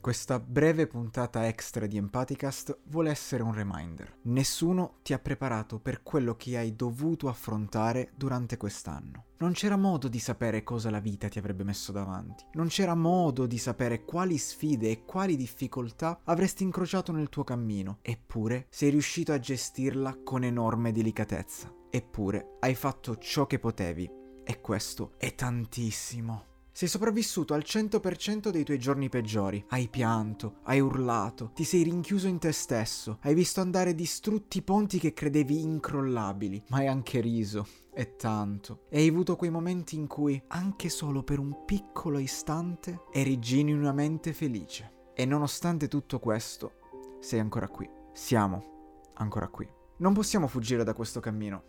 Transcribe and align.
Questa 0.00 0.40
breve 0.40 0.86
puntata 0.86 1.46
extra 1.46 1.86
di 1.86 1.98
Empaticast 1.98 2.78
vuole 2.84 3.10
essere 3.10 3.42
un 3.42 3.52
reminder. 3.52 4.20
Nessuno 4.22 5.00
ti 5.02 5.12
ha 5.12 5.18
preparato 5.18 5.78
per 5.78 6.02
quello 6.02 6.36
che 6.36 6.56
hai 6.56 6.74
dovuto 6.74 7.28
affrontare 7.28 8.12
durante 8.16 8.56
quest'anno. 8.56 9.26
Non 9.40 9.52
c'era 9.52 9.76
modo 9.76 10.08
di 10.08 10.18
sapere 10.18 10.62
cosa 10.62 10.88
la 10.88 11.00
vita 11.00 11.28
ti 11.28 11.38
avrebbe 11.38 11.64
messo 11.64 11.92
davanti. 11.92 12.44
Non 12.54 12.68
c'era 12.68 12.94
modo 12.94 13.44
di 13.44 13.58
sapere 13.58 14.06
quali 14.06 14.38
sfide 14.38 14.90
e 14.90 15.04
quali 15.04 15.36
difficoltà 15.36 16.20
avresti 16.24 16.62
incrociato 16.62 17.12
nel 17.12 17.28
tuo 17.28 17.44
cammino. 17.44 17.98
Eppure 18.00 18.68
sei 18.70 18.88
riuscito 18.88 19.32
a 19.32 19.38
gestirla 19.38 20.22
con 20.24 20.44
enorme 20.44 20.92
delicatezza. 20.92 21.70
Eppure 21.90 22.56
hai 22.60 22.74
fatto 22.74 23.18
ciò 23.18 23.46
che 23.46 23.58
potevi. 23.58 24.10
E 24.44 24.60
questo 24.62 25.12
è 25.18 25.34
tantissimo. 25.34 26.49
Sei 26.80 26.88
sopravvissuto 26.88 27.52
al 27.52 27.62
100% 27.62 28.48
dei 28.48 28.64
tuoi 28.64 28.78
giorni 28.78 29.10
peggiori. 29.10 29.62
Hai 29.68 29.88
pianto, 29.88 30.60
hai 30.62 30.80
urlato, 30.80 31.50
ti 31.54 31.62
sei 31.62 31.82
rinchiuso 31.82 32.26
in 32.26 32.38
te 32.38 32.52
stesso, 32.52 33.18
hai 33.20 33.34
visto 33.34 33.60
andare 33.60 33.94
distrutti 33.94 34.62
ponti 34.62 34.98
che 34.98 35.12
credevi 35.12 35.60
incrollabili, 35.60 36.64
ma 36.68 36.78
hai 36.78 36.86
anche 36.86 37.20
riso. 37.20 37.66
E 37.92 38.16
tanto. 38.16 38.84
E 38.88 39.00
hai 39.00 39.08
avuto 39.08 39.36
quei 39.36 39.50
momenti 39.50 39.94
in 39.96 40.06
cui, 40.06 40.42
anche 40.46 40.88
solo 40.88 41.22
per 41.22 41.38
un 41.38 41.66
piccolo 41.66 42.18
istante, 42.18 43.02
eri 43.12 43.38
genuinamente 43.38 44.32
felice. 44.32 45.10
E 45.12 45.26
nonostante 45.26 45.86
tutto 45.86 46.18
questo, 46.18 46.76
sei 47.20 47.40
ancora 47.40 47.68
qui. 47.68 47.86
Siamo 48.14 49.10
ancora 49.16 49.48
qui. 49.48 49.68
Non 49.98 50.14
possiamo 50.14 50.46
fuggire 50.46 50.82
da 50.82 50.94
questo 50.94 51.20
cammino. 51.20 51.62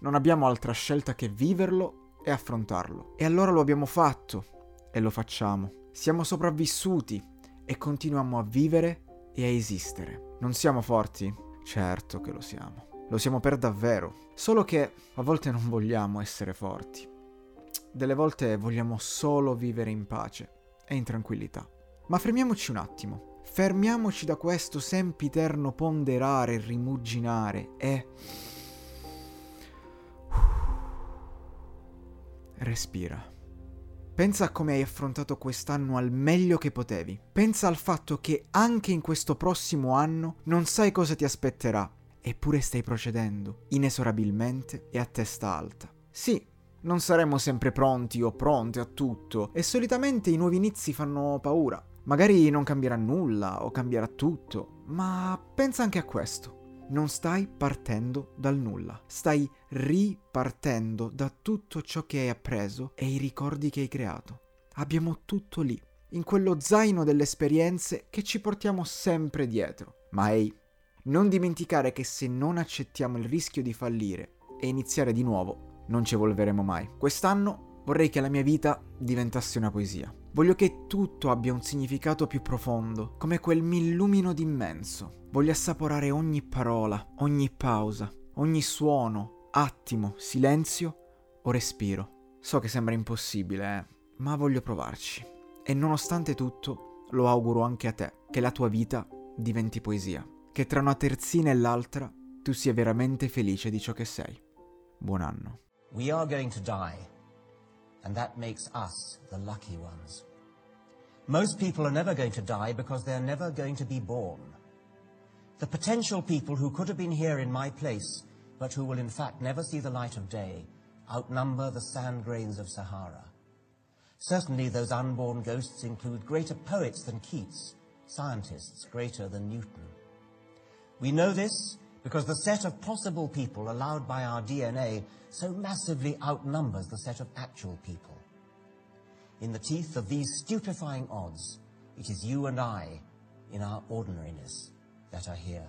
Non 0.00 0.14
abbiamo 0.14 0.46
altra 0.46 0.72
scelta 0.72 1.14
che 1.14 1.30
viverlo 1.30 2.07
e 2.28 2.30
affrontarlo. 2.30 3.14
E 3.16 3.24
allora 3.24 3.50
lo 3.50 3.60
abbiamo 3.60 3.86
fatto 3.86 4.44
e 4.92 5.00
lo 5.00 5.08
facciamo. 5.08 5.86
Siamo 5.92 6.24
sopravvissuti 6.24 7.24
e 7.64 7.78
continuiamo 7.78 8.38
a 8.38 8.42
vivere 8.42 9.02
e 9.32 9.44
a 9.44 9.48
esistere. 9.48 10.36
Non 10.40 10.52
siamo 10.52 10.82
forti? 10.82 11.34
Certo 11.64 12.20
che 12.20 12.30
lo 12.30 12.40
siamo. 12.40 13.06
Lo 13.08 13.16
siamo 13.16 13.40
per 13.40 13.56
davvero. 13.56 14.26
Solo 14.34 14.62
che 14.64 14.92
a 15.14 15.22
volte 15.22 15.50
non 15.50 15.70
vogliamo 15.70 16.20
essere 16.20 16.52
forti. 16.52 17.08
Delle 17.90 18.14
volte 18.14 18.58
vogliamo 18.58 18.98
solo 18.98 19.54
vivere 19.54 19.90
in 19.90 20.06
pace 20.06 20.50
e 20.86 20.96
in 20.96 21.04
tranquillità. 21.04 21.66
Ma 22.08 22.18
fermiamoci 22.18 22.70
un 22.70 22.76
attimo. 22.76 23.40
Fermiamoci 23.44 24.26
da 24.26 24.36
questo 24.36 24.80
sempiterno 24.80 25.72
ponderare, 25.72 26.58
rimuginare 26.58 27.70
e 27.78 28.06
respira. 32.58 33.36
Pensa 34.14 34.46
a 34.46 34.50
come 34.50 34.72
hai 34.72 34.82
affrontato 34.82 35.36
quest'anno 35.36 35.96
al 35.96 36.10
meglio 36.10 36.58
che 36.58 36.72
potevi. 36.72 37.20
Pensa 37.32 37.68
al 37.68 37.76
fatto 37.76 38.18
che 38.18 38.46
anche 38.50 38.90
in 38.90 39.00
questo 39.00 39.36
prossimo 39.36 39.94
anno 39.94 40.38
non 40.44 40.64
sai 40.64 40.90
cosa 40.90 41.14
ti 41.14 41.24
aspetterà, 41.24 41.88
eppure 42.20 42.60
stai 42.60 42.82
procedendo 42.82 43.66
inesorabilmente 43.68 44.88
e 44.90 44.98
a 44.98 45.04
testa 45.04 45.56
alta. 45.56 45.88
Sì, 46.10 46.44
non 46.80 46.98
saremo 46.98 47.38
sempre 47.38 47.70
pronti 47.70 48.20
o 48.20 48.32
pronte 48.32 48.80
a 48.80 48.86
tutto 48.86 49.50
e 49.52 49.62
solitamente 49.62 50.30
i 50.30 50.36
nuovi 50.36 50.56
inizi 50.56 50.92
fanno 50.92 51.38
paura. 51.40 51.80
Magari 52.04 52.50
non 52.50 52.64
cambierà 52.64 52.96
nulla 52.96 53.64
o 53.64 53.70
cambierà 53.70 54.08
tutto, 54.08 54.82
ma 54.86 55.40
pensa 55.54 55.84
anche 55.84 55.98
a 55.98 56.04
questo 56.04 56.57
non 56.90 57.08
stai 57.08 57.46
partendo 57.46 58.34
dal 58.36 58.56
nulla, 58.56 59.00
stai 59.06 59.48
ripartendo 59.68 61.10
da 61.12 61.30
tutto 61.30 61.82
ciò 61.82 62.04
che 62.06 62.20
hai 62.20 62.28
appreso 62.28 62.92
e 62.94 63.06
i 63.06 63.18
ricordi 63.18 63.70
che 63.70 63.80
hai 63.80 63.88
creato. 63.88 64.40
Abbiamo 64.74 65.20
tutto 65.24 65.60
lì, 65.60 65.80
in 66.10 66.24
quello 66.24 66.58
zaino 66.58 67.04
delle 67.04 67.24
esperienze 67.24 68.06
che 68.10 68.22
ci 68.22 68.40
portiamo 68.40 68.84
sempre 68.84 69.46
dietro. 69.46 70.06
Ma 70.10 70.32
ehi, 70.32 70.54
non 71.04 71.28
dimenticare 71.28 71.92
che 71.92 72.04
se 72.04 72.28
non 72.28 72.58
accettiamo 72.58 73.18
il 73.18 73.24
rischio 73.24 73.62
di 73.62 73.72
fallire 73.72 74.36
e 74.60 74.68
iniziare 74.68 75.12
di 75.12 75.22
nuovo, 75.22 75.84
non 75.88 76.04
ci 76.04 76.14
evolveremo 76.14 76.62
mai. 76.62 76.88
Quest'anno 76.98 77.67
vorrei 77.88 78.10
che 78.10 78.20
la 78.20 78.28
mia 78.28 78.42
vita 78.42 78.78
diventasse 78.98 79.56
una 79.56 79.70
poesia. 79.70 80.14
Voglio 80.32 80.54
che 80.54 80.84
tutto 80.86 81.30
abbia 81.30 81.54
un 81.54 81.62
significato 81.62 82.26
più 82.26 82.42
profondo, 82.42 83.16
come 83.16 83.38
quel 83.40 83.62
millumino 83.62 84.34
d'immenso 84.34 85.16
Voglio 85.30 85.50
assaporare 85.50 86.10
ogni 86.10 86.42
parola, 86.42 87.06
ogni 87.18 87.50
pausa, 87.50 88.10
ogni 88.36 88.62
suono, 88.62 89.48
attimo, 89.50 90.14
silenzio 90.16 90.96
o 91.42 91.50
respiro. 91.50 92.36
So 92.40 92.60
che 92.60 92.68
sembra 92.68 92.94
impossibile, 92.94 93.76
eh, 93.76 93.86
ma 94.18 94.36
voglio 94.36 94.62
provarci. 94.62 95.22
E 95.62 95.74
nonostante 95.74 96.34
tutto, 96.34 97.04
lo 97.10 97.28
auguro 97.28 97.60
anche 97.60 97.88
a 97.88 97.92
te, 97.92 98.12
che 98.30 98.40
la 98.40 98.50
tua 98.50 98.68
vita 98.68 99.06
diventi 99.36 99.82
poesia, 99.82 100.26
che 100.50 100.64
tra 100.64 100.80
una 100.80 100.94
terzina 100.94 101.50
e 101.50 101.54
l'altra 101.54 102.10
tu 102.42 102.52
sia 102.52 102.72
veramente 102.72 103.28
felice 103.28 103.68
di 103.68 103.78
ciò 103.78 103.92
che 103.92 104.06
sei. 104.06 104.40
Buon 104.98 105.20
anno. 105.20 105.60
We 105.92 106.10
are 106.10 106.26
going 106.26 106.50
to 106.50 106.60
die, 106.60 107.17
and 108.08 108.16
that 108.16 108.38
makes 108.38 108.70
us 108.74 109.18
the 109.30 109.36
lucky 109.36 109.76
ones. 109.76 110.24
Most 111.26 111.60
people 111.60 111.86
are 111.86 111.90
never 111.90 112.14
going 112.14 112.32
to 112.32 112.40
die 112.40 112.72
because 112.72 113.04
they 113.04 113.12
are 113.12 113.20
never 113.20 113.50
going 113.50 113.76
to 113.76 113.84
be 113.84 114.00
born. 114.00 114.40
the 115.58 115.66
potential 115.66 116.22
people 116.22 116.54
who 116.54 116.70
could 116.70 116.86
have 116.88 116.96
been 116.96 117.10
here 117.10 117.40
in 117.40 117.50
my 117.50 117.68
place, 117.68 118.22
but 118.58 118.72
who 118.72 118.84
will 118.84 118.98
in 118.98 119.08
fact 119.08 119.42
never 119.42 119.62
see 119.62 119.80
the 119.80 119.90
light 119.90 120.16
of 120.16 120.28
day, 120.28 120.64
outnumber 121.12 121.70
the 121.70 121.80
sand 121.80 122.24
grains 122.24 122.58
of 122.58 122.68
Sahara. 122.68 123.24
Certainly 124.20 124.68
those 124.68 124.92
unborn 124.92 125.42
ghosts 125.42 125.84
include 125.84 126.24
greater 126.24 126.54
poets 126.54 127.02
than 127.04 127.20
Keats, 127.20 127.74
scientists 128.06 128.86
greater 128.90 129.28
than 129.28 129.48
Newton. 129.48 129.88
We 131.00 131.12
know 131.12 131.32
this 131.32 131.78
because 132.08 132.24
the 132.24 132.36
set 132.36 132.64
of 132.64 132.80
possible 132.80 133.28
people 133.28 133.70
allowed 133.70 134.08
by 134.08 134.24
our 134.24 134.40
DNA 134.40 135.02
so 135.28 135.50
massively 135.50 136.16
outnumbers 136.24 136.86
the 136.86 136.96
set 136.96 137.20
of 137.20 137.26
actual 137.36 137.78
people. 137.84 138.16
In 139.42 139.52
the 139.52 139.58
teeth 139.58 139.94
of 139.94 140.08
these 140.08 140.26
stupefying 140.38 141.06
odds, 141.10 141.60
it 141.98 142.08
is 142.08 142.24
you 142.24 142.46
and 142.46 142.58
I, 142.58 142.98
in 143.52 143.60
our 143.60 143.82
ordinariness, 143.90 144.70
that 145.10 145.28
are 145.28 145.36
here. 145.36 145.68